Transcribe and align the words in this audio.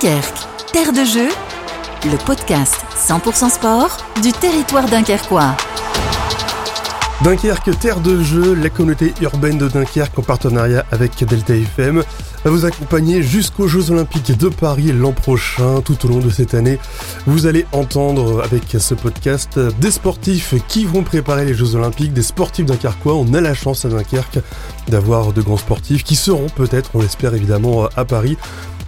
Dunkerque, 0.00 0.72
terre 0.72 0.92
de 0.94 1.04
jeu, 1.04 1.28
le 2.06 2.16
podcast 2.24 2.76
100% 2.96 3.50
sport 3.50 3.98
du 4.22 4.32
territoire 4.32 4.86
dunkerquois. 4.88 5.54
Dunkerque, 7.22 7.78
terre 7.78 8.00
de 8.00 8.22
jeu, 8.22 8.54
la 8.54 8.70
communauté 8.70 9.12
urbaine 9.20 9.58
de 9.58 9.68
Dunkerque 9.68 10.18
en 10.18 10.22
partenariat 10.22 10.86
avec 10.90 11.22
Delta 11.24 11.54
FM 11.54 12.02
va 12.44 12.50
vous 12.50 12.64
accompagner 12.64 13.22
jusqu'aux 13.22 13.68
Jeux 13.68 13.90
Olympiques 13.90 14.38
de 14.38 14.48
Paris 14.48 14.90
l'an 14.92 15.12
prochain. 15.12 15.82
Tout 15.82 16.06
au 16.06 16.08
long 16.08 16.20
de 16.20 16.30
cette 16.30 16.54
année, 16.54 16.78
vous 17.26 17.44
allez 17.44 17.66
entendre 17.72 18.42
avec 18.42 18.62
ce 18.78 18.94
podcast 18.94 19.58
des 19.58 19.90
sportifs 19.90 20.54
qui 20.66 20.86
vont 20.86 21.02
préparer 21.02 21.44
les 21.44 21.52
Jeux 21.52 21.74
Olympiques, 21.74 22.14
des 22.14 22.22
sportifs 22.22 22.64
dunkerquois. 22.64 23.16
On 23.16 23.34
a 23.34 23.42
la 23.42 23.52
chance 23.52 23.84
à 23.84 23.90
Dunkerque 23.90 24.38
d'avoir 24.88 25.34
de 25.34 25.42
grands 25.42 25.58
sportifs 25.58 26.04
qui 26.04 26.16
seront 26.16 26.48
peut-être, 26.48 26.92
on 26.94 27.02
l'espère 27.02 27.34
évidemment, 27.34 27.86
à 27.96 28.06
Paris. 28.06 28.38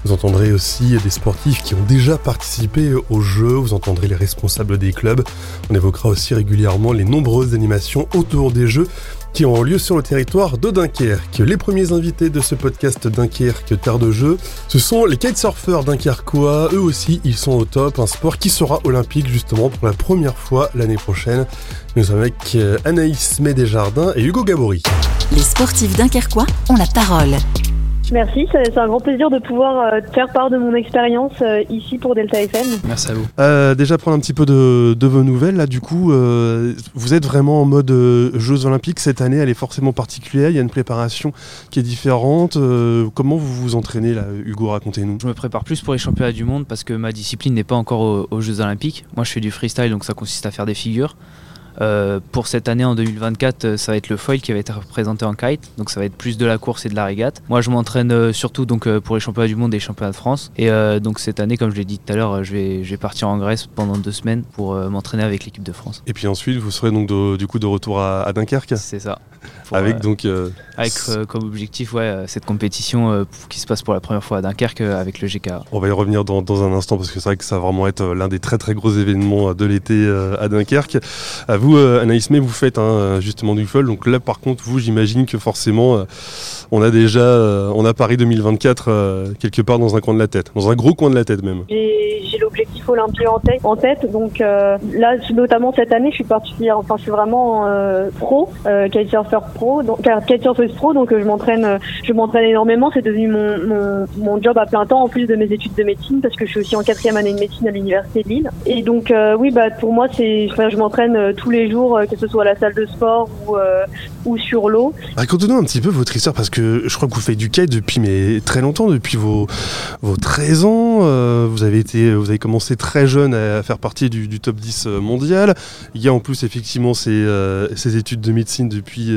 Vous 0.04 0.12
entendrez 0.12 0.52
aussi 0.52 0.96
des 1.02 1.10
sportifs 1.10 1.62
qui 1.62 1.74
ont 1.74 1.84
déjà 1.86 2.18
participé 2.18 2.92
aux 3.08 3.20
Jeux, 3.20 3.54
vous 3.54 3.72
entendrez 3.72 4.08
les 4.08 4.16
responsables 4.16 4.78
des 4.78 4.92
clubs. 4.92 5.22
On 5.70 5.74
évoquera 5.74 6.08
aussi 6.08 6.34
régulièrement 6.34 6.92
les 6.92 7.04
nombreuses 7.04 7.54
animations 7.54 8.08
autour 8.14 8.50
des 8.50 8.66
Jeux 8.66 8.88
qui 9.32 9.46
ont 9.46 9.62
lieu 9.62 9.78
sur 9.78 9.96
le 9.96 10.02
territoire 10.02 10.58
de 10.58 10.70
Dunkerque. 10.70 11.38
Les 11.38 11.56
premiers 11.56 11.92
invités 11.92 12.30
de 12.30 12.40
ce 12.40 12.54
podcast 12.54 13.06
Dunkerque 13.06 13.80
Terre 13.80 13.98
de 13.98 14.10
Jeu, 14.10 14.36
ce 14.68 14.78
sont 14.78 15.06
les 15.06 15.16
kitesurfers 15.16 15.84
dunkerquois. 15.84 16.68
Eux 16.72 16.80
aussi, 16.80 17.20
ils 17.24 17.36
sont 17.36 17.52
au 17.52 17.64
top, 17.64 17.98
un 17.98 18.06
sport 18.06 18.38
qui 18.38 18.50
sera 18.50 18.80
olympique 18.84 19.28
justement 19.28 19.70
pour 19.70 19.86
la 19.86 19.94
première 19.94 20.36
fois 20.36 20.70
l'année 20.74 20.96
prochaine. 20.96 21.46
Nous 21.96 22.04
sommes 22.04 22.18
avec 22.18 22.54
euh, 22.54 22.78
Anaïs 22.84 23.40
Médesjardins 23.40 24.12
et 24.16 24.22
Hugo 24.22 24.44
Gabory. 24.44 24.82
Les 25.32 25.42
sportifs 25.42 25.96
dunkerquois 25.96 26.46
ont 26.68 26.76
la 26.76 26.86
parole. 26.86 27.36
Merci, 28.12 28.46
c'est 28.52 28.76
un 28.76 28.88
grand 28.88 29.00
plaisir 29.00 29.30
de 29.30 29.38
pouvoir 29.38 29.94
euh, 29.94 30.00
faire 30.12 30.30
part 30.30 30.50
de 30.50 30.58
mon 30.58 30.74
expérience 30.74 31.32
euh, 31.40 31.62
ici 31.70 31.96
pour 31.96 32.14
Delta 32.14 32.42
FM. 32.42 32.66
Merci 32.86 33.10
à 33.10 33.14
vous. 33.14 33.26
Euh, 33.38 33.74
déjà 33.74 33.96
prendre 33.96 34.18
un 34.18 34.20
petit 34.20 34.34
peu 34.34 34.44
de, 34.44 34.92
de, 34.92 35.06
vos 35.06 35.22
nouvelles 35.22 35.56
là 35.56 35.66
du 35.66 35.80
coup, 35.80 36.12
euh, 36.12 36.74
vous 36.94 37.14
êtes 37.14 37.24
vraiment 37.24 37.62
en 37.62 37.64
mode 37.64 37.90
euh, 37.90 38.30
Jeux 38.38 38.66
Olympiques 38.66 39.00
cette 39.00 39.22
année, 39.22 39.38
elle 39.38 39.48
est 39.48 39.54
forcément 39.54 39.94
particulière, 39.94 40.50
il 40.50 40.56
y 40.56 40.58
a 40.58 40.62
une 40.62 40.68
préparation 40.68 41.32
qui 41.70 41.78
est 41.78 41.82
différente. 41.82 42.58
comment 43.14 43.36
vous 43.36 43.54
vous 43.54 43.74
entraînez 43.76 44.12
là, 44.12 44.26
Hugo, 44.44 44.68
racontez-nous. 44.68 45.18
Je 45.22 45.26
me 45.26 45.32
prépare 45.32 45.64
plus 45.64 45.80
pour 45.80 45.94
les 45.94 45.98
championnats 45.98 46.32
du 46.32 46.44
monde 46.44 46.66
parce 46.66 46.84
que 46.84 46.92
ma 46.92 47.12
discipline 47.12 47.54
n'est 47.54 47.64
pas 47.64 47.76
encore 47.76 48.00
aux, 48.00 48.28
aux 48.30 48.40
Jeux 48.42 48.60
Olympiques. 48.60 49.06
Moi 49.16 49.24
je 49.24 49.32
fais 49.32 49.40
du 49.40 49.50
freestyle 49.50 49.90
donc 49.90 50.04
ça 50.04 50.12
consiste 50.12 50.44
à 50.44 50.50
faire 50.50 50.66
des 50.66 50.74
figures. 50.74 51.16
Euh, 51.80 52.20
pour 52.32 52.46
cette 52.46 52.68
année 52.68 52.84
en 52.84 52.94
2024, 52.94 53.64
euh, 53.64 53.76
ça 53.76 53.92
va 53.92 53.96
être 53.96 54.08
le 54.08 54.16
foil 54.16 54.40
qui 54.40 54.52
va 54.52 54.58
être 54.58 54.74
représenté 54.74 55.24
en 55.24 55.34
kite, 55.34 55.70
donc 55.78 55.90
ça 55.90 56.00
va 56.00 56.06
être 56.06 56.14
plus 56.14 56.36
de 56.36 56.46
la 56.46 56.58
course 56.58 56.86
et 56.86 56.88
de 56.88 56.94
la 56.94 57.04
régate. 57.04 57.42
Moi, 57.48 57.60
je 57.60 57.70
m'entraîne 57.70 58.12
euh, 58.12 58.32
surtout 58.32 58.66
donc 58.66 58.88
pour 59.00 59.16
les 59.16 59.20
championnats 59.20 59.48
du 59.48 59.56
monde 59.56 59.72
et 59.74 59.76
les 59.76 59.80
championnats 59.80 60.10
de 60.10 60.16
France. 60.16 60.52
Et 60.56 60.70
donc 61.00 61.18
cette 61.18 61.40
année, 61.40 61.56
comme 61.56 61.70
je 61.70 61.76
l'ai 61.76 61.84
dit 61.84 61.98
tout 61.98 62.12
à 62.12 62.16
l'heure, 62.16 62.44
je 62.44 62.52
vais, 62.52 62.84
je 62.84 62.90
vais 62.90 62.96
partir 62.96 63.28
en 63.28 63.38
Grèce 63.38 63.66
pendant 63.66 63.96
deux 63.96 64.12
semaines 64.12 64.42
pour 64.42 64.74
m'entraîner 64.74 65.22
avec 65.22 65.44
l'équipe 65.44 65.62
de 65.62 65.72
France. 65.72 66.02
Et 66.06 66.12
puis 66.12 66.26
ensuite, 66.26 66.58
vous 66.58 66.70
serez 66.70 66.90
donc 66.90 67.08
de, 67.08 67.36
du 67.36 67.46
coup 67.46 67.58
de 67.58 67.66
retour 67.66 68.00
à, 68.00 68.22
à 68.22 68.32
Dunkerque. 68.32 68.74
C'est 68.76 69.00
ça. 69.00 69.18
Pour, 69.66 69.76
avec 69.76 69.98
donc 69.98 70.24
avec 70.76 70.92
comme 71.28 71.42
objectif 71.42 71.92
ouais 71.94 72.24
cette 72.28 72.44
compétition 72.44 73.26
qui 73.48 73.58
se 73.58 73.66
passe 73.66 73.82
pour 73.82 73.92
la 73.92 74.00
première 74.00 74.22
fois 74.22 74.38
à 74.38 74.42
Dunkerque 74.42 74.82
avec 74.82 75.20
le 75.20 75.26
GK. 75.26 75.50
On 75.72 75.80
va 75.80 75.88
y 75.88 75.90
revenir 75.90 76.24
dans, 76.24 76.42
dans 76.42 76.62
un 76.62 76.72
instant 76.72 76.96
parce 76.96 77.10
que 77.10 77.18
c'est 77.18 77.28
vrai 77.28 77.36
que 77.36 77.44
ça 77.44 77.56
va 77.56 77.62
vraiment 77.62 77.88
être 77.88 78.04
l'un 78.14 78.28
des 78.28 78.38
très 78.38 78.58
très 78.58 78.74
gros 78.74 78.92
événements 78.92 79.52
de 79.54 79.64
l'été 79.64 80.08
à 80.38 80.48
Dunkerque. 80.48 80.98
À 81.48 81.56
vous, 81.62 81.76
Anaïs 81.76 82.30
May, 82.30 82.40
vous 82.40 82.48
faites 82.48 82.78
hein, 82.78 83.20
justement 83.20 83.54
du 83.54 83.66
foil. 83.66 83.86
Donc 83.86 84.06
là, 84.06 84.20
par 84.20 84.40
contre, 84.40 84.64
vous, 84.64 84.78
j'imagine 84.78 85.26
que 85.26 85.38
forcément, 85.38 85.96
euh, 85.96 86.04
on 86.70 86.82
a 86.82 86.90
déjà, 86.90 87.20
euh, 87.20 87.72
on 87.74 87.84
a 87.84 87.94
Paris 87.94 88.16
2024 88.16 88.84
euh, 88.88 89.26
quelque 89.38 89.62
part 89.62 89.78
dans 89.78 89.96
un 89.96 90.00
coin 90.00 90.14
de 90.14 90.18
la 90.18 90.28
tête, 90.28 90.52
dans 90.54 90.70
un 90.70 90.74
gros 90.74 90.94
coin 90.94 91.10
de 91.10 91.14
la 91.14 91.24
tête 91.24 91.42
même. 91.42 91.64
J'ai 91.68 92.38
l'objectif 92.40 92.88
olympique 92.88 93.26
en 93.64 93.76
tête. 93.76 94.10
Donc 94.10 94.38
là, 94.38 95.16
notamment 95.34 95.72
cette 95.74 95.92
année, 95.92 96.10
je 96.10 96.16
suis 96.16 96.24
particulière, 96.24 96.78
enfin, 96.78 96.96
je 96.96 97.02
suis 97.02 97.10
vraiment 97.10 97.66
pro, 98.18 98.48
kitesurfer 98.90 99.38
pro, 99.54 99.82
donc 99.82 100.00
kitesurfeuse 100.26 100.72
pro. 100.72 100.94
Donc 100.94 101.10
je 101.16 101.24
m'entraîne, 101.24 101.78
je 102.04 102.12
m'entraîne 102.12 102.44
énormément. 102.44 102.90
C'est 102.92 103.02
devenu 103.02 103.28
mon, 103.28 104.06
mon, 104.16 104.42
job 104.42 104.56
à 104.58 104.66
plein 104.66 104.86
temps 104.86 105.02
en 105.02 105.08
plus 105.08 105.26
de 105.26 105.36
mes 105.36 105.44
études 105.44 105.74
de 105.74 105.84
médecine 105.84 106.20
parce 106.20 106.34
que 106.34 106.46
je 106.46 106.52
suis 106.52 106.60
aussi 106.60 106.76
en 106.76 106.82
quatrième 106.82 107.16
année 107.16 107.34
de 107.34 107.38
médecine 107.38 107.68
à 107.68 107.70
l'université 107.70 108.22
de 108.22 108.28
Lille. 108.28 108.50
Et 108.66 108.82
donc 108.82 109.12
oui, 109.38 109.50
bah 109.50 109.70
pour 109.70 109.92
moi, 109.92 110.06
c'est, 110.10 110.48
je 110.48 110.76
m'entraîne 110.76 111.34
tous 111.34 111.50
les 111.52 111.70
jours, 111.70 112.00
que 112.10 112.16
ce 112.16 112.26
soit 112.26 112.42
à 112.42 112.46
la 112.46 112.56
salle 112.56 112.74
de 112.74 112.86
sport 112.86 113.28
ou, 113.46 113.56
euh, 113.56 113.84
ou 114.24 114.36
sur 114.38 114.68
l'eau. 114.68 114.92
Racontez-nous 115.16 115.56
un 115.56 115.64
petit 115.64 115.80
peu 115.80 115.90
votre 115.90 116.14
histoire 116.16 116.34
parce 116.34 116.50
que 116.50 116.82
je 116.86 116.96
crois 116.96 117.08
que 117.08 117.14
vous 117.14 117.20
faites 117.20 117.36
du 117.36 117.50
kite 117.50 117.70
depuis 117.70 118.00
mais 118.00 118.40
très 118.40 118.60
longtemps, 118.60 118.88
depuis 118.88 119.16
vos, 119.16 119.46
vos 120.00 120.16
13 120.16 120.64
ans. 120.64 120.98
Euh, 121.02 121.46
vous, 121.48 121.62
avez 121.62 121.78
été, 121.78 122.14
vous 122.14 122.30
avez 122.30 122.38
commencé 122.38 122.76
très 122.76 123.06
jeune 123.06 123.34
à 123.34 123.62
faire 123.62 123.78
partie 123.78 124.10
du, 124.10 124.28
du 124.28 124.40
top 124.40 124.56
10 124.56 124.86
mondial. 125.00 125.54
Il 125.94 126.02
y 126.02 126.08
a 126.08 126.12
en 126.12 126.20
plus 126.20 126.42
effectivement 126.44 126.94
ces, 126.94 127.10
euh, 127.10 127.68
ces 127.76 127.96
études 127.96 128.20
de 128.20 128.32
médecine 128.32 128.68
depuis 128.68 129.12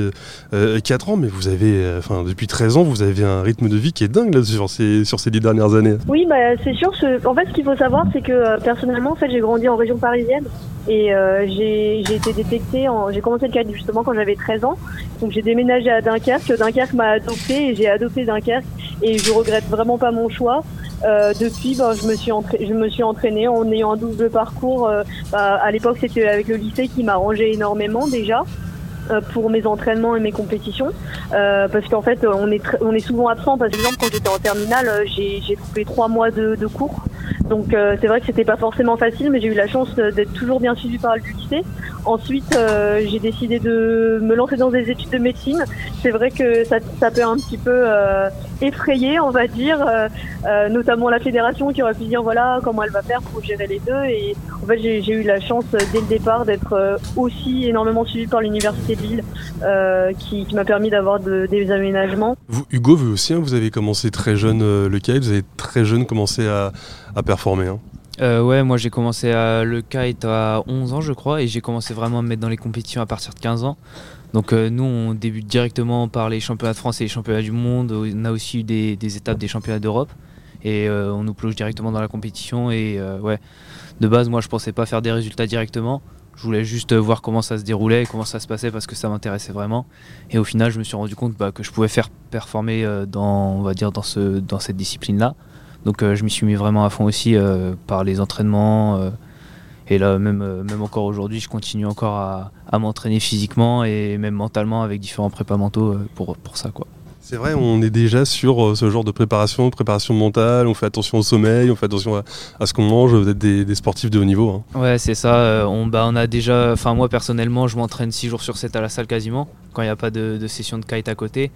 4 0.83 1.09
ans, 1.09 1.17
mais 1.17 1.27
vous 1.27 1.47
avez, 1.47 1.95
enfin 1.97 2.23
depuis 2.23 2.47
13 2.47 2.77
ans, 2.77 2.83
vous 2.83 3.01
avez 3.01 3.23
un 3.23 3.41
rythme 3.41 3.69
de 3.69 3.77
vie 3.77 3.93
qui 3.93 4.03
est 4.03 4.07
dingue 4.07 4.33
là, 4.33 4.43
sur, 4.43 4.69
ces, 4.69 5.05
sur 5.05 5.19
ces 5.19 5.31
10 5.31 5.39
dernières 5.39 5.73
années. 5.73 5.97
Oui, 6.07 6.25
bah, 6.29 6.35
c'est 6.63 6.73
sûr. 6.73 6.93
Ce... 6.95 7.25
En 7.25 7.33
fait, 7.33 7.47
ce 7.47 7.53
qu'il 7.53 7.63
faut 7.63 7.75
savoir, 7.75 8.05
c'est 8.13 8.21
que 8.21 8.61
personnellement, 8.61 9.13
en 9.13 9.15
fait, 9.15 9.29
j'ai 9.31 9.39
grandi 9.39 9.67
en 9.67 9.75
région 9.75 9.97
parisienne 9.97 10.45
et 10.87 11.11
j'ai 11.47 12.01
été 12.01 12.33
détectée, 12.33 12.87
j'ai 13.11 13.21
commencé 13.21 13.47
le 13.47 13.51
kite 13.51 13.73
justement 13.73 14.03
quand 14.03 14.13
j'avais 14.13 14.35
13 14.35 14.65
ans. 14.65 14.77
Donc 15.21 15.31
j'ai 15.31 15.41
déménagé 15.41 15.89
à 15.89 16.01
Dunkerque. 16.01 16.57
Dunkerque 16.57 16.93
m'a 16.93 17.11
adopté 17.11 17.69
et 17.69 17.75
j'ai 17.75 17.87
adopté 17.87 18.25
Dunkerque 18.25 18.65
et 19.01 19.17
je 19.17 19.31
regrette 19.31 19.65
vraiment 19.65 19.97
pas 19.97 20.11
mon 20.11 20.29
choix. 20.29 20.63
Euh, 21.03 21.33
depuis, 21.39 21.75
ben, 21.75 21.93
je, 21.93 22.07
me 22.07 22.15
suis 22.15 22.31
je 22.59 22.73
me 22.73 22.89
suis 22.89 23.03
entraînée 23.03 23.47
en 23.47 23.69
ayant 23.71 23.93
un 23.93 23.97
double 23.97 24.29
parcours. 24.29 24.87
Euh, 24.87 25.03
bah, 25.31 25.55
à 25.61 25.71
l'époque, 25.71 25.97
c'était 25.99 26.27
avec 26.27 26.47
le 26.47 26.55
lycée 26.55 26.87
qui 26.87 27.03
m'arrangeait 27.03 27.51
énormément 27.51 28.07
déjà 28.07 28.39
euh, 28.39 28.43
pour 29.33 29.49
mes 29.49 29.65
entraînements 29.65 30.15
et 30.15 30.19
mes 30.19 30.31
compétitions. 30.31 30.91
Euh, 31.33 31.67
parce 31.67 31.87
qu'en 31.87 32.01
fait 32.01 32.25
on 32.25 32.51
est 32.51 32.61
on 32.81 32.93
est 32.93 32.99
souvent 32.99 33.27
absent. 33.27 33.57
Par 33.57 33.67
exemple 33.67 33.95
quand 33.99 34.07
j'étais 34.11 34.29
en 34.29 34.37
terminale 34.37 35.05
j'ai 35.05 35.41
j'ai 35.41 35.55
trouvé 35.55 35.85
trois 35.85 36.07
mois 36.07 36.31
de, 36.31 36.67
cours. 36.67 37.03
Donc 37.49 37.73
euh, 37.73 37.95
c'est 38.01 38.07
vrai 38.07 38.19
que 38.19 38.25
c'était 38.27 38.45
pas 38.45 38.57
forcément 38.57 38.97
facile 38.97 39.31
mais 39.31 39.39
j'ai 39.39 39.47
eu 39.47 39.53
la 39.53 39.67
chance 39.67 39.93
d'être 39.95 40.33
toujours 40.33 40.59
bien 40.59 40.75
suivie 40.75 40.97
par 40.97 41.15
lycée. 41.15 41.63
Ensuite, 42.05 42.55
euh, 42.55 43.01
j'ai 43.07 43.17
décidé 43.17 43.57
de 43.57 44.19
me 44.21 44.35
lancer 44.35 44.57
dans 44.57 44.69
des 44.69 44.91
études 44.91 45.09
de 45.09 45.17
médecine. 45.17 45.65
C'est 46.03 46.11
vrai 46.11 46.29
que 46.29 46.63
ça, 46.63 46.77
ça, 46.99 47.09
peut 47.09 47.23
un 47.23 47.35
petit 47.35 47.57
peu 47.57 47.71
euh, 47.73 48.29
effrayer, 48.61 49.19
on 49.19 49.31
va 49.31 49.47
dire, 49.47 49.83
euh, 49.87 50.07
euh, 50.45 50.69
notamment 50.69 51.09
la 51.09 51.19
fédération 51.19 51.71
qui 51.73 51.81
aurait 51.81 51.95
pu 51.95 52.03
dire 52.03 52.21
voilà 52.21 52.59
comment 52.63 52.83
elle 52.83 52.91
va 52.91 53.01
faire 53.01 53.21
pour 53.23 53.43
gérer 53.43 53.65
les 53.65 53.79
deux. 53.79 54.03
Et 54.05 54.35
en 54.61 54.67
fait, 54.67 54.77
j'ai 54.79 55.11
eu 55.11 55.23
la 55.23 55.39
chance 55.39 55.65
dès 55.71 56.01
le 56.01 56.07
départ 56.07 56.45
d'être 56.45 56.73
euh, 56.73 56.97
aussi 57.15 57.67
énormément 57.67 58.05
suivie 58.05 58.27
par 58.27 58.41
l'université 58.41 58.94
de 58.95 59.01
Lille, 59.01 59.23
qui, 60.19 60.45
qui 60.45 60.55
m'a 60.55 60.65
permis 60.65 60.89
d'avoir 60.89 61.19
de, 61.19 61.45
des 61.45 61.71
aménagements. 61.71 62.35
Vous, 62.47 62.65
Hugo, 62.71 62.95
vous 62.95 63.13
aussi, 63.13 63.33
hein, 63.33 63.39
vous 63.39 63.53
avez 63.53 63.71
commencé 63.71 64.11
très 64.11 64.35
jeune 64.35 64.87
le 64.87 64.99
kite, 64.99 65.23
vous 65.23 65.31
avez 65.31 65.43
très 65.57 65.85
jeune 65.85 66.05
commencé 66.05 66.47
à, 66.47 66.71
à 67.15 67.23
performer. 67.23 67.67
Hein. 67.67 67.79
Euh, 68.21 68.41
ouais, 68.41 68.63
moi 68.63 68.77
j'ai 68.77 68.89
commencé 68.89 69.31
à, 69.31 69.63
le 69.65 69.81
kite 69.81 70.23
à 70.23 70.63
11 70.67 70.93
ans 70.93 71.01
je 71.01 71.11
crois 71.11 71.41
et 71.41 71.47
j'ai 71.47 71.59
commencé 71.59 71.93
vraiment 71.93 72.19
à 72.19 72.21
me 72.21 72.29
mettre 72.29 72.41
dans 72.41 72.49
les 72.49 72.57
compétitions 72.57 73.01
à 73.01 73.05
partir 73.05 73.33
de 73.33 73.39
15 73.39 73.65
ans. 73.65 73.77
Donc 74.33 74.53
euh, 74.53 74.69
nous 74.69 74.83
on 74.83 75.13
débute 75.13 75.47
directement 75.47 76.07
par 76.07 76.29
les 76.29 76.39
championnats 76.39 76.73
de 76.73 76.77
France 76.77 77.01
et 77.01 77.05
les 77.05 77.09
championnats 77.09 77.41
du 77.41 77.51
monde. 77.51 77.91
On 77.91 78.25
a 78.25 78.31
aussi 78.31 78.59
eu 78.59 78.63
des, 78.63 78.95
des 78.95 79.17
étapes 79.17 79.37
des 79.37 79.49
championnats 79.49 79.79
d'Europe 79.79 80.11
et 80.63 80.87
euh, 80.87 81.11
on 81.13 81.23
nous 81.23 81.33
plonge 81.33 81.55
directement 81.55 81.91
dans 81.91 81.99
la 81.99 82.07
compétition 82.07 82.71
et 82.71 82.95
euh, 82.97 83.19
ouais, 83.19 83.39
de 83.99 84.07
base 84.07 84.29
moi 84.29 84.39
je 84.39 84.47
pensais 84.47 84.71
pas 84.71 84.85
faire 84.85 85.01
des 85.01 85.11
résultats 85.11 85.45
directement. 85.45 86.01
Je 86.35 86.43
voulais 86.43 86.63
juste 86.63 86.93
voir 86.93 87.21
comment 87.21 87.41
ça 87.41 87.57
se 87.57 87.63
déroulait 87.63 88.05
comment 88.05 88.25
ça 88.25 88.39
se 88.39 88.47
passait 88.47 88.71
parce 88.71 88.87
que 88.87 88.95
ça 88.95 89.09
m'intéressait 89.09 89.53
vraiment. 89.53 89.85
Et 90.29 90.37
au 90.37 90.43
final, 90.43 90.71
je 90.71 90.79
me 90.79 90.83
suis 90.83 90.95
rendu 90.95 91.15
compte 91.15 91.33
bah, 91.37 91.51
que 91.51 91.63
je 91.63 91.71
pouvais 91.71 91.87
faire 91.87 92.09
performer 92.29 92.83
euh, 92.83 93.05
dans, 93.05 93.53
on 93.53 93.61
va 93.61 93.73
dire, 93.73 93.91
dans, 93.91 94.01
ce, 94.01 94.39
dans 94.39 94.59
cette 94.59 94.75
discipline-là. 94.75 95.35
Donc 95.85 96.03
euh, 96.03 96.15
je 96.15 96.23
m'y 96.23 96.29
suis 96.29 96.45
mis 96.45 96.55
vraiment 96.55 96.83
à 96.83 96.89
fond 96.89 97.05
aussi 97.05 97.35
euh, 97.35 97.75
par 97.87 98.03
les 98.03 98.19
entraînements. 98.19 99.11
Et 99.87 99.99
là, 99.99 100.17
même, 100.17 100.63
même 100.63 100.81
encore 100.81 101.05
aujourd'hui, 101.05 101.39
je 101.39 101.47
continue 101.47 101.85
encore 101.85 102.15
à, 102.15 102.51
à 102.71 102.79
m'entraîner 102.79 103.19
physiquement 103.19 103.83
et 103.83 104.17
même 104.17 104.33
mentalement 104.33 104.81
avec 104.81 104.99
différents 104.99 105.29
prépas 105.29 105.57
mentaux 105.57 105.95
pour, 106.15 106.35
pour 106.37 106.57
ça. 106.57 106.71
Quoi. 106.71 106.87
C'est 107.27 107.37
vrai, 107.37 107.55
on 107.55 107.81
est 107.81 107.89
déjà 107.89 108.23
sur 108.23 108.77
ce 108.77 108.87
genre 108.91 109.03
de 109.03 109.09
préparation, 109.09 109.71
préparation 109.71 110.13
mentale, 110.13 110.67
on 110.67 110.75
fait 110.75 110.85
attention 110.85 111.17
au 111.17 111.23
sommeil, 111.23 111.71
on 111.71 111.75
fait 111.75 111.87
attention 111.87 112.21
à, 112.59 112.65
ce 112.67 112.71
qu'on 112.71 112.83
mange, 112.83 113.15
vous 113.15 113.27
êtes 113.27 113.39
des, 113.39 113.73
sportifs 113.73 114.11
de 114.11 114.19
haut 114.19 114.25
niveau. 114.25 114.51
Hein. 114.51 114.79
Ouais, 114.79 114.99
c'est 114.99 115.15
ça, 115.15 115.67
on, 115.67 115.87
bah, 115.87 116.05
on 116.07 116.15
a 116.15 116.27
déjà, 116.27 116.71
enfin 116.71 116.93
moi 116.93 117.09
personnellement, 117.09 117.67
je 117.67 117.77
m'entraîne 117.77 118.11
6 118.11 118.29
jours 118.29 118.43
sur 118.43 118.57
7 118.57 118.75
à 118.75 118.81
la 118.81 118.89
salle 118.89 119.07
quasiment, 119.07 119.47
quand 119.73 119.81
il 119.81 119.85
n'y 119.85 119.91
a 119.91 119.95
pas 119.95 120.11
de, 120.11 120.45
session 120.45 120.77
de 120.77 120.85
kite 120.85 121.07
à 121.07 121.15
côté. 121.15 121.51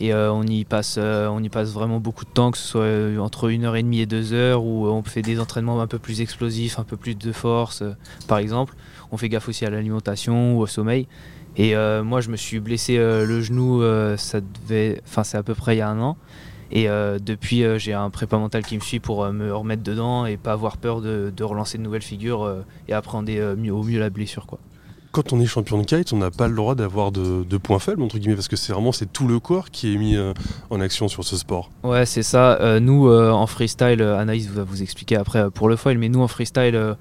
Et 0.00 0.12
euh, 0.12 0.32
on, 0.32 0.42
y 0.42 0.64
passe, 0.64 0.96
euh, 0.98 1.30
vraiment 1.66 2.00
beaucoup 2.00 2.24
de 2.24 2.30
temps, 2.30 2.50
que 2.50 2.58
ce 2.58 2.66
soit 2.66 2.80
euh, 2.80 3.18
entre 3.18 3.48
une 3.48 3.64
heure 3.64 3.76
et 3.76 3.84
demie 3.84 4.00
et 4.00 4.06
deux 4.06 4.32
heures, 4.32 4.64
où 4.64 4.88
on 4.88 5.04
fait 5.04 5.22
des 5.22 5.38
entraînements 5.38 5.80
un 5.80 5.86
peu 5.86 6.00
plus 6.00 6.20
explosifs, 6.20 6.80
un 6.80 6.82
peu 6.82 6.96
plus 6.96 7.14
de 7.14 7.30
force, 7.30 7.84
par 8.26 8.38
exemple. 8.38 8.74
On 9.12 9.16
fait 9.16 9.28
gaffe 9.28 9.48
aussi 9.48 9.64
à 9.64 9.70
l'alimentation 9.70 10.56
ou 10.56 10.62
au 10.62 10.66
sommeil. 10.66 11.06
Et 11.56 11.74
moi, 12.02 12.20
je 12.20 12.30
me 12.30 12.36
suis 12.36 12.60
blessé 12.60 12.96
le 12.96 13.40
genou, 13.40 13.82
ça 14.16 14.40
devait, 14.40 15.00
enfin 15.06 15.24
c'est 15.24 15.36
à 15.36 15.42
peu 15.42 15.54
près 15.54 15.76
il 15.76 15.78
y 15.78 15.82
a 15.82 15.88
un 15.88 16.00
an. 16.00 16.16
Et 16.70 16.86
depuis, 16.86 17.64
j'ai 17.78 17.92
un 17.92 18.08
prépa 18.10 18.38
mental 18.38 18.64
qui 18.64 18.74
me 18.76 18.80
suit 18.80 19.00
pour 19.00 19.30
me 19.30 19.54
remettre 19.54 19.82
dedans 19.82 20.24
et 20.24 20.36
pas 20.36 20.52
avoir 20.52 20.78
peur 20.78 21.00
de, 21.00 21.42
relancer 21.42 21.76
de 21.78 21.82
nouvelles 21.82 22.02
figures 22.02 22.64
et 22.88 22.92
appréhender 22.92 23.42
au 23.70 23.82
mieux 23.82 23.98
la 23.98 24.10
blessure. 24.10 24.46
Quoi 24.46 24.58
quand 25.12 25.32
on 25.32 25.40
est 25.40 25.46
champion 25.46 25.78
de 25.78 25.84
kite, 25.84 26.12
on 26.12 26.16
n'a 26.16 26.30
pas 26.30 26.48
le 26.48 26.54
droit 26.54 26.74
d'avoir 26.74 27.12
de, 27.12 27.56
points 27.58 27.78
faibles, 27.78 28.02
entre 28.02 28.18
guillemets, 28.18 28.34
parce 28.34 28.48
que 28.48 28.56
c'est 28.56 28.72
vraiment 28.72 28.92
c'est 28.92 29.12
tout 29.12 29.28
le 29.28 29.38
corps 29.38 29.70
qui 29.70 29.94
est 29.94 29.98
mis 29.98 30.16
euh, 30.16 30.32
en 30.70 30.80
action 30.80 31.06
sur 31.06 31.22
ce 31.22 31.36
sport. 31.36 31.70
Ouais, 31.84 32.06
c'est 32.06 32.22
ça. 32.22 32.58
Euh, 32.60 32.80
nous, 32.80 33.08
euh, 33.08 33.30
en 33.30 33.46
freestyle, 33.46 34.02
Anaïs 34.02 34.48
va 34.48 34.64
vous 34.64 34.82
expliquer 34.82 35.16
après 35.16 35.50
pour 35.50 35.68
le 35.68 35.76
foil, 35.76 35.98
mais 35.98 36.08
nous, 36.08 36.22
en 36.22 36.28
freestyle, 36.28 36.96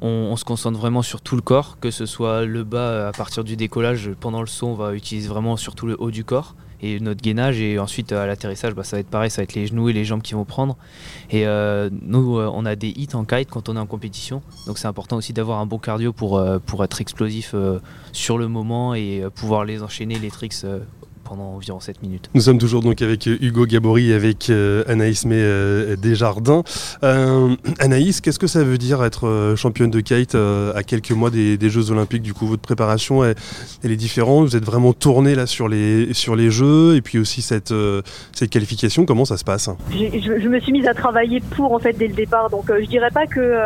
on, 0.00 0.36
se 0.36 0.44
concentre 0.44 0.78
vraiment 0.78 1.02
sur 1.02 1.20
tout 1.20 1.36
le 1.36 1.42
corps, 1.42 1.78
que 1.80 1.90
ce 1.90 2.06
soit 2.06 2.44
le 2.44 2.64
bas 2.64 3.08
à 3.08 3.12
partir 3.12 3.44
du 3.44 3.56
décollage, 3.56 4.10
pendant 4.20 4.40
le 4.40 4.46
saut, 4.46 4.68
on 4.68 4.74
va 4.74 4.94
utiliser 4.94 5.28
vraiment 5.28 5.56
surtout 5.56 5.86
le 5.86 5.96
haut 5.98 6.10
du 6.10 6.24
corps 6.24 6.54
et 6.82 7.00
notre 7.00 7.22
gainage. 7.22 7.60
Et 7.60 7.78
ensuite 7.78 8.12
à 8.12 8.26
l'atterrissage 8.26 8.74
bah, 8.74 8.84
ça 8.84 8.96
va 8.96 9.00
être 9.00 9.08
pareil 9.08 9.30
ça 9.30 9.40
va 9.40 9.44
être 9.44 9.54
les 9.54 9.66
genoux 9.66 9.88
et 9.88 9.92
les 9.92 10.04
jambes 10.04 10.22
qui 10.22 10.34
vont 10.34 10.44
prendre. 10.44 10.76
Et 11.30 11.46
euh, 11.46 11.90
nous 12.02 12.38
euh, 12.38 12.50
on 12.52 12.66
a 12.66 12.76
des 12.76 12.88
hits 12.88 13.14
en 13.14 13.24
kite 13.24 13.48
quand 13.50 13.68
on 13.68 13.76
est 13.76 13.80
en 13.80 13.86
compétition. 13.86 14.42
Donc 14.66 14.78
c'est 14.78 14.88
important 14.88 15.16
aussi 15.16 15.32
d'avoir 15.32 15.60
un 15.60 15.66
bon 15.66 15.78
cardio 15.78 16.12
pour, 16.12 16.38
euh, 16.38 16.58
pour 16.58 16.84
être 16.84 17.00
explosif 17.00 17.54
sur 18.12 18.38
le 18.38 18.48
moment 18.48 18.94
et 18.94 19.24
pouvoir 19.34 19.64
les 19.64 19.82
enchaîner 19.82 20.18
les 20.18 20.30
tricks 20.30 20.64
pendant 21.28 21.54
environ 21.54 21.80
7 21.80 22.02
minutes. 22.02 22.30
Nous 22.34 22.42
sommes 22.42 22.58
toujours 22.58 22.82
donc 22.82 23.02
avec 23.02 23.26
Hugo 23.26 23.66
Gabory 23.66 24.10
et 24.10 24.14
avec 24.14 24.50
euh, 24.50 24.84
Anaïs 24.86 25.24
May 25.24 25.36
euh, 25.38 25.96
Desjardins. 25.96 26.62
Euh, 27.02 27.54
Anaïs, 27.78 28.20
qu'est-ce 28.20 28.38
que 28.38 28.46
ça 28.46 28.62
veut 28.62 28.78
dire 28.78 29.02
être 29.04 29.54
championne 29.56 29.90
de 29.90 30.00
kite 30.00 30.34
à 30.34 30.82
quelques 30.82 31.12
mois 31.12 31.30
des, 31.30 31.70
Jeux 31.70 31.90
Olympiques? 31.90 32.22
Du 32.22 32.34
coup, 32.34 32.46
votre 32.46 32.62
préparation, 32.62 33.24
elle, 33.24 33.34
est 33.82 33.96
différente. 33.96 34.46
Vous 34.46 34.56
êtes 34.56 34.64
vraiment 34.64 34.92
tourné 34.92 35.34
là 35.34 35.46
sur 35.46 35.68
les, 35.68 36.14
sur 36.14 36.36
les 36.36 36.50
Jeux 36.50 36.96
et 36.96 37.02
puis 37.02 37.18
aussi 37.18 37.42
cette, 37.42 37.74
cette 38.32 38.50
qualification. 38.50 39.04
Comment 39.04 39.24
ça 39.24 39.36
se 39.36 39.44
passe? 39.44 39.68
Je, 39.90 40.48
me 40.48 40.60
suis 40.60 40.72
mise 40.72 40.86
à 40.86 40.94
travailler 40.94 41.40
pour 41.40 41.72
en 41.72 41.78
fait 41.78 41.94
dès 41.94 42.08
le 42.08 42.14
départ. 42.14 42.50
Donc 42.50 42.66
je 42.68 42.86
dirais 42.86 43.10
pas 43.10 43.26
que 43.26 43.56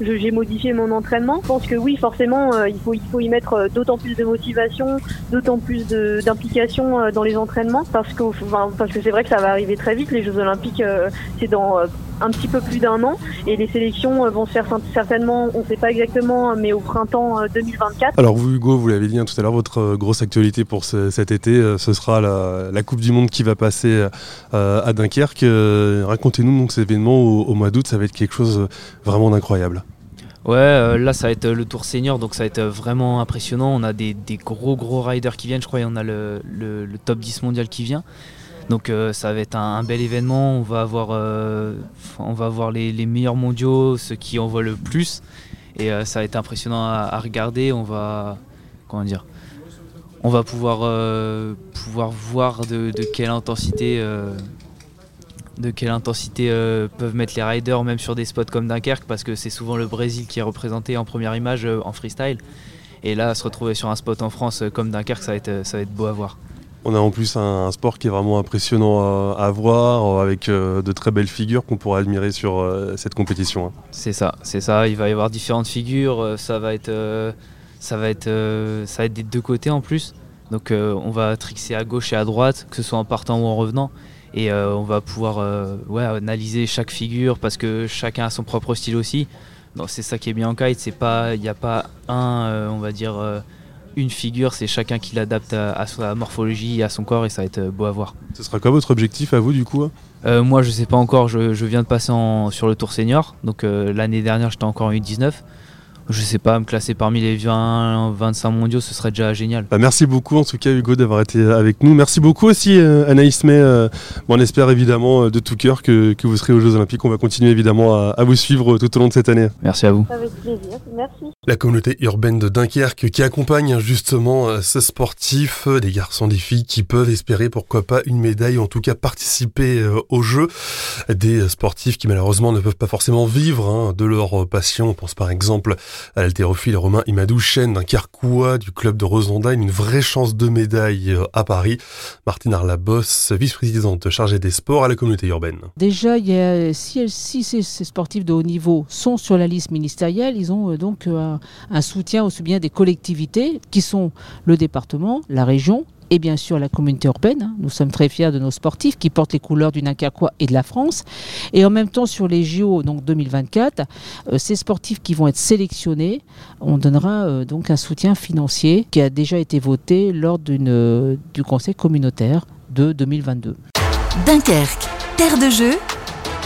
j'ai 0.00 0.30
modifié 0.30 0.72
mon 0.72 0.90
entraînement. 0.92 1.40
Je 1.42 1.48
pense 1.48 1.66
que 1.66 1.74
oui, 1.74 1.96
forcément, 1.96 2.64
il, 2.64 2.78
faut, 2.78 2.94
il 2.94 3.02
faut 3.10 3.20
y 3.20 3.28
mettre 3.28 3.68
d'autant 3.74 3.98
plus 3.98 4.14
de 4.14 4.24
motivation, 4.24 4.98
d'autant 5.32 5.58
plus 5.58 5.86
d'implication 6.24 7.07
dans 7.12 7.22
les 7.22 7.36
entraînements 7.36 7.84
parce 7.92 8.12
que 8.12 8.24
parce 8.76 8.92
que 8.92 9.00
c'est 9.02 9.10
vrai 9.10 9.22
que 9.22 9.30
ça 9.30 9.40
va 9.40 9.50
arriver 9.50 9.76
très 9.76 9.94
vite. 9.94 10.10
Les 10.10 10.22
Jeux 10.22 10.36
Olympiques, 10.36 10.80
euh, 10.80 11.10
c'est 11.38 11.48
dans 11.48 11.78
euh, 11.78 11.86
un 12.20 12.30
petit 12.30 12.48
peu 12.48 12.60
plus 12.60 12.78
d'un 12.78 13.02
an 13.04 13.18
et 13.46 13.56
les 13.56 13.68
sélections 13.68 14.24
euh, 14.24 14.30
vont 14.30 14.46
se 14.46 14.52
faire 14.52 14.66
certainement, 14.92 15.48
on 15.54 15.60
ne 15.60 15.64
sait 15.64 15.76
pas 15.76 15.90
exactement, 15.90 16.54
mais 16.56 16.72
au 16.72 16.80
printemps 16.80 17.36
2024. 17.52 18.18
Alors 18.18 18.36
vous 18.36 18.54
Hugo, 18.54 18.76
vous 18.78 18.88
l'avez 18.88 19.08
dit 19.08 19.18
hein, 19.18 19.24
tout 19.24 19.34
à 19.38 19.42
l'heure, 19.42 19.52
votre 19.52 19.96
grosse 19.96 20.22
actualité 20.22 20.64
pour 20.64 20.84
cet 20.84 21.30
été, 21.30 21.76
ce 21.78 21.92
sera 21.92 22.20
la, 22.20 22.82
Coupe 22.82 23.00
du 23.00 23.12
Monde 23.12 23.28
qui 23.28 23.42
va 23.42 23.54
passer 23.54 24.06
à 24.52 24.92
Dunkerque. 24.92 25.44
Racontez-nous 26.06 26.58
donc 26.58 26.72
cet 26.72 26.90
événement 26.90 27.20
au 27.20 27.54
mois 27.54 27.70
d'août, 27.70 27.86
ça 27.86 27.98
va 27.98 28.04
être 28.04 28.12
quelque 28.12 28.34
chose 28.34 28.68
vraiment 29.04 29.30
d'incroyable. 29.30 29.82
Ouais, 30.48 30.56
euh, 30.56 30.96
là 30.96 31.12
ça 31.12 31.26
va 31.26 31.32
être 31.32 31.46
le 31.46 31.66
tour 31.66 31.84
senior, 31.84 32.18
donc 32.18 32.34
ça 32.34 32.42
va 32.42 32.46
être 32.46 32.62
vraiment 32.62 33.20
impressionnant. 33.20 33.68
On 33.68 33.82
a 33.82 33.92
des, 33.92 34.16
gros 34.42 34.76
gros 34.76 35.02
riders 35.02 35.36
qui 35.36 35.46
viennent, 35.46 35.60
je 35.60 35.66
crois, 35.66 35.80
y 35.80 35.84
on 35.84 35.94
a 35.94 36.02
le, 36.02 36.88
top 37.04 37.18
10 37.18 37.42
mondial 37.42 37.68
qui 37.68 37.84
vient. 37.84 38.02
Donc 38.70 38.88
euh, 38.88 39.12
ça 39.12 39.34
va 39.34 39.40
être 39.40 39.56
un, 39.56 39.84
bel 39.84 40.00
événement. 40.00 40.56
On 40.56 40.62
va 40.62 40.80
avoir, 40.80 41.08
euh, 41.10 41.74
on 42.18 42.32
va 42.32 42.46
avoir 42.46 42.70
les, 42.70 43.04
meilleurs 43.04 43.36
mondiaux, 43.36 43.98
ceux 43.98 44.14
qui 44.14 44.38
envoient 44.38 44.62
le 44.62 44.74
plus. 44.74 45.20
Et 45.78 45.90
ça 46.06 46.20
va 46.20 46.24
être 46.24 46.36
impressionnant 46.36 46.82
à, 46.82 47.20
regarder. 47.20 47.70
On 47.70 47.82
va, 47.82 48.38
comment 48.88 49.04
dire, 49.04 49.26
on 50.22 50.30
va 50.30 50.44
pouvoir, 50.44 50.78
pouvoir 51.74 52.10
voir 52.10 52.64
de 52.64 52.90
quelle 53.12 53.28
intensité 53.28 54.02
de 55.58 55.70
quelle 55.70 55.90
intensité 55.90 56.50
euh, 56.50 56.88
peuvent 56.98 57.14
mettre 57.14 57.34
les 57.36 57.42
riders, 57.42 57.84
même 57.84 57.98
sur 57.98 58.14
des 58.14 58.24
spots 58.24 58.44
comme 58.50 58.68
Dunkerque, 58.68 59.04
parce 59.04 59.24
que 59.24 59.34
c'est 59.34 59.50
souvent 59.50 59.76
le 59.76 59.86
Brésil 59.86 60.26
qui 60.26 60.38
est 60.38 60.42
représenté 60.42 60.96
en 60.96 61.04
première 61.04 61.34
image 61.34 61.66
euh, 61.66 61.80
en 61.84 61.92
freestyle. 61.92 62.38
Et 63.02 63.14
là, 63.14 63.34
se 63.34 63.44
retrouver 63.44 63.74
sur 63.74 63.88
un 63.88 63.96
spot 63.96 64.22
en 64.22 64.30
France 64.30 64.62
euh, 64.62 64.70
comme 64.70 64.90
Dunkerque, 64.90 65.22
ça 65.22 65.32
va 65.32 65.36
être, 65.36 65.66
ça 65.66 65.78
va 65.78 65.82
être 65.82 65.92
beau 65.92 66.06
à 66.06 66.12
voir. 66.12 66.38
On 66.84 66.94
a 66.94 66.98
en 66.98 67.10
plus 67.10 67.36
un, 67.36 67.70
sport 67.72 67.98
qui 67.98 68.06
est 68.06 68.10
vraiment 68.10 68.38
impressionnant 68.38 69.34
à, 69.34 69.50
voir, 69.50 70.20
avec 70.20 70.48
de 70.48 70.92
très 70.92 71.10
belles 71.10 71.26
figures 71.26 71.66
qu'on 71.66 71.76
pourra 71.76 71.98
admirer 71.98 72.30
sur 72.30 72.64
cette 72.96 73.14
compétition. 73.14 73.66
Hein. 73.66 73.72
C'est 73.90 74.12
ça, 74.12 74.36
c'est 74.42 74.60
ça. 74.60 74.86
Il 74.86 74.96
va 74.96 75.08
y 75.08 75.12
avoir 75.12 75.28
différentes 75.28 75.66
figures. 75.66 76.38
ça 76.38 76.60
va 76.60 76.72
être, 76.72 76.90
ça 77.80 77.96
va 77.96 78.08
être, 78.08 78.30
ça 78.86 79.02
va 79.02 79.04
être 79.06 79.12
des 79.12 79.24
deux 79.24 79.42
côtés 79.42 79.70
en 79.70 79.80
plus. 79.80 80.14
Donc 80.52 80.72
on 80.72 81.10
va 81.10 81.36
trixer 81.36 81.74
à 81.74 81.84
gauche 81.84 82.12
et 82.12 82.16
à 82.16 82.24
droite, 82.24 82.68
que 82.70 82.76
ce 82.76 82.84
soit 82.84 82.98
en 82.98 83.04
partant 83.04 83.40
ou 83.40 83.44
en 83.44 83.56
revenant 83.56 83.90
et 84.34 84.50
euh, 84.50 84.74
on 84.74 84.82
va 84.82 85.00
pouvoir 85.00 85.38
euh, 85.38 85.76
ouais, 85.88 86.04
analyser 86.04 86.66
chaque 86.66 86.90
figure 86.90 87.38
parce 87.38 87.56
que 87.56 87.86
chacun 87.86 88.26
a 88.26 88.30
son 88.30 88.44
propre 88.44 88.74
style 88.74 88.96
aussi. 88.96 89.26
C'est 89.86 90.02
ça 90.02 90.18
qui 90.18 90.28
est 90.28 90.32
bien 90.32 90.48
en 90.48 90.56
kite, 90.56 90.80
c'est 90.80 90.90
pas, 90.90 91.36
il 91.36 91.40
n'y 91.40 91.48
a 91.48 91.54
pas 91.54 91.86
un, 92.08 92.46
euh, 92.48 92.68
on 92.68 92.78
va 92.78 92.90
dire, 92.90 93.14
une 93.94 94.10
figure, 94.10 94.52
c'est 94.52 94.66
chacun 94.66 94.98
qui 94.98 95.14
l'adapte 95.14 95.52
à, 95.52 95.86
sa 95.86 96.16
morphologie, 96.16 96.82
à 96.82 96.88
son 96.88 97.04
corps 97.04 97.26
et 97.26 97.28
ça 97.28 97.42
va 97.42 97.46
être 97.46 97.60
beau 97.68 97.84
à 97.84 97.92
voir. 97.92 98.16
Ce 98.34 98.42
sera 98.42 98.58
quoi 98.58 98.72
votre 98.72 98.90
objectif 98.90 99.34
à 99.34 99.38
vous 99.38 99.52
du 99.52 99.64
coup 99.64 99.84
hein? 100.24 100.42
Moi 100.42 100.62
je 100.62 100.70
sais 100.70 100.86
pas 100.86 100.96
encore, 100.96 101.28
je, 101.28 101.64
viens 101.64 101.82
de 101.82 101.86
passer 101.86 102.12
sur 102.50 102.66
le 102.66 102.74
tour 102.74 102.92
senior, 102.92 103.36
donc 103.44 103.62
l'année 103.62 104.22
dernière 104.22 104.50
j'étais 104.50 104.64
encore 104.64 104.88
en 104.88 104.92
U19 104.92 105.32
je 106.08 106.22
sais 106.22 106.38
pas, 106.38 106.58
me 106.58 106.64
classer 106.64 106.94
parmi 106.94 107.20
les 107.20 107.36
20, 107.36 108.12
25 108.12 108.50
mondiaux, 108.50 108.80
ce 108.80 108.94
serait 108.94 109.10
déjà 109.10 109.34
génial. 109.34 109.66
Bah, 109.70 109.78
merci 109.78 110.06
beaucoup 110.06 110.36
en 110.36 110.44
tout 110.44 110.58
cas 110.58 110.70
Hugo 110.70 110.96
d'avoir 110.96 111.20
été 111.20 111.42
avec 111.42 111.82
nous. 111.82 111.94
Merci 111.94 112.20
beaucoup 112.20 112.46
aussi 112.46 112.78
euh, 112.78 113.08
Anaïs 113.10 113.44
May. 113.44 113.58
Euh, 113.58 113.88
on 114.28 114.38
espère 114.40 114.70
évidemment 114.70 115.24
euh, 115.24 115.30
de 115.30 115.38
tout 115.38 115.56
cœur 115.56 115.82
que, 115.82 116.14
vous 116.22 116.36
serez 116.36 116.52
aux 116.52 116.60
Jeux 116.60 116.74
Olympiques. 116.74 117.04
On 117.04 117.10
va 117.10 117.18
continuer 117.18 117.50
évidemment 117.50 118.10
à, 118.10 118.24
vous 118.24 118.36
suivre 118.36 118.78
tout 118.78 118.94
au 118.96 119.00
long 119.00 119.08
de 119.08 119.12
cette 119.12 119.28
année. 119.28 119.48
Merci 119.62 119.86
à 119.86 119.92
vous. 119.92 120.06
Avec 120.10 120.30
plaisir, 120.42 120.78
merci. 120.94 121.37
La 121.46 121.56
communauté 121.56 121.96
urbaine 122.00 122.40
de 122.40 122.48
Dunkerque 122.48 123.10
qui 123.10 123.22
accompagne 123.22 123.78
justement 123.78 124.60
ces 124.60 124.80
sportifs, 124.80 125.68
des 125.68 125.92
garçons, 125.92 126.26
des 126.26 126.36
filles 126.36 126.64
qui 126.64 126.82
peuvent 126.82 127.08
espérer 127.08 127.48
pourquoi 127.48 127.82
pas 127.82 128.00
une 128.06 128.18
médaille, 128.18 128.58
en 128.58 128.66
tout 128.66 128.80
cas 128.80 128.96
participer 128.96 129.88
aux 130.08 130.22
Jeux. 130.22 130.48
Des 131.08 131.48
sportifs 131.48 131.96
qui 131.96 132.08
malheureusement 132.08 132.50
ne 132.50 132.58
peuvent 132.58 132.76
pas 132.76 132.88
forcément 132.88 133.24
vivre 133.24 133.68
hein, 133.68 133.94
de 133.96 134.04
leur 134.04 134.48
passion. 134.48 134.90
On 134.90 134.94
pense 134.94 135.14
par 135.14 135.30
exemple 135.30 135.76
à 136.16 136.22
l'haltérophile 136.22 136.76
Romain 136.76 137.04
Imadou, 137.06 137.38
chaîne 137.38 137.74
d'un 137.74 137.84
Carquois 137.84 138.58
du 138.58 138.72
club 138.72 138.96
de 138.96 139.04
Rosendine, 139.04 139.62
une 139.62 139.70
vraie 139.70 140.02
chance 140.02 140.34
de 140.36 140.48
médaille 140.48 141.12
euh, 141.12 141.24
à 141.32 141.44
Paris. 141.44 141.78
Martine 142.26 142.52
Arlabos, 142.52 143.30
vice-présidente 143.30 144.10
chargée 144.10 144.38
des 144.38 144.50
sports 144.50 144.84
à 144.84 144.88
la 144.88 144.96
communauté 144.96 145.28
urbaine. 145.28 145.58
Déjà, 145.76 146.16
si, 146.72 147.08
ces, 147.44 147.62
sportifs 147.62 148.24
de 148.24 148.32
haut 148.32 148.42
niveau 148.42 148.86
sont 148.88 149.16
sur 149.16 149.38
la 149.38 149.46
liste 149.46 149.70
ministérielle, 149.70 150.36
ils 150.36 150.52
ont 150.52 150.72
euh, 150.72 150.76
donc 150.76 151.06
euh, 151.06 151.27
un 151.70 151.80
soutien 151.80 152.24
aussi 152.24 152.42
bien 152.42 152.58
des 152.58 152.70
collectivités 152.70 153.60
qui 153.70 153.80
sont 153.80 154.12
le 154.44 154.56
département, 154.56 155.20
la 155.28 155.44
région 155.44 155.84
et 156.10 156.18
bien 156.18 156.36
sûr 156.36 156.58
la 156.58 156.68
communauté 156.68 157.08
urbaine. 157.08 157.42
Hein. 157.42 157.54
Nous 157.58 157.68
sommes 157.68 157.90
très 157.90 158.08
fiers 158.08 158.32
de 158.32 158.38
nos 158.38 158.50
sportifs 158.50 158.98
qui 158.98 159.10
portent 159.10 159.32
les 159.32 159.40
couleurs 159.40 159.72
du 159.72 159.82
Nankakois 159.82 160.32
et 160.40 160.46
de 160.46 160.52
la 160.52 160.62
France. 160.62 161.04
Et 161.52 161.64
en 161.64 161.70
même 161.70 161.88
temps, 161.88 162.06
sur 162.06 162.28
les 162.28 162.44
JO 162.44 162.82
donc 162.82 163.04
2024, 163.04 163.82
euh, 164.32 164.38
ces 164.38 164.56
sportifs 164.56 165.00
qui 165.02 165.14
vont 165.14 165.28
être 165.28 165.36
sélectionnés, 165.36 166.22
on 166.60 166.78
donnera 166.78 167.26
euh, 167.26 167.44
donc 167.44 167.70
un 167.70 167.76
soutien 167.76 168.14
financier 168.14 168.86
qui 168.90 169.00
a 169.00 169.10
déjà 169.10 169.38
été 169.38 169.58
voté 169.58 170.12
lors 170.12 170.38
euh, 170.48 171.16
du 171.34 171.42
Conseil 171.42 171.74
communautaire 171.74 172.46
de 172.70 172.92
2022. 172.92 173.56
Dunkerque, 174.26 174.88
terre 175.16 175.38
de 175.38 175.50
jeu, 175.50 175.72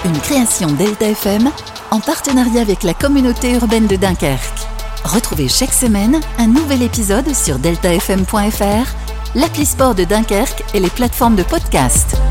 une 0.05 0.19
création 0.19 0.71
Delta 0.73 1.09
FM 1.09 1.51
en 1.91 2.01
partenariat 2.01 2.63
avec 2.63 2.83
la 2.83 2.95
communauté 2.95 3.55
urbaine 3.55 3.87
de 3.87 3.97
Dunkerque. 3.97 4.62
Retrouvez 5.05 5.49
chaque 5.49 5.73
semaine 5.73 6.21
un 6.39 6.47
nouvel 6.47 6.83
épisode 6.83 7.35
sur 7.35 7.59
deltafm.fr 7.59 9.03
l'appli 9.35 9.67
sport 9.67 9.95
de 9.95 10.05
Dunkerque 10.05 10.63
et 10.75 10.81
les 10.81 10.91
plateformes 10.91 11.37
de 11.37 11.43
podcast. 11.43 12.22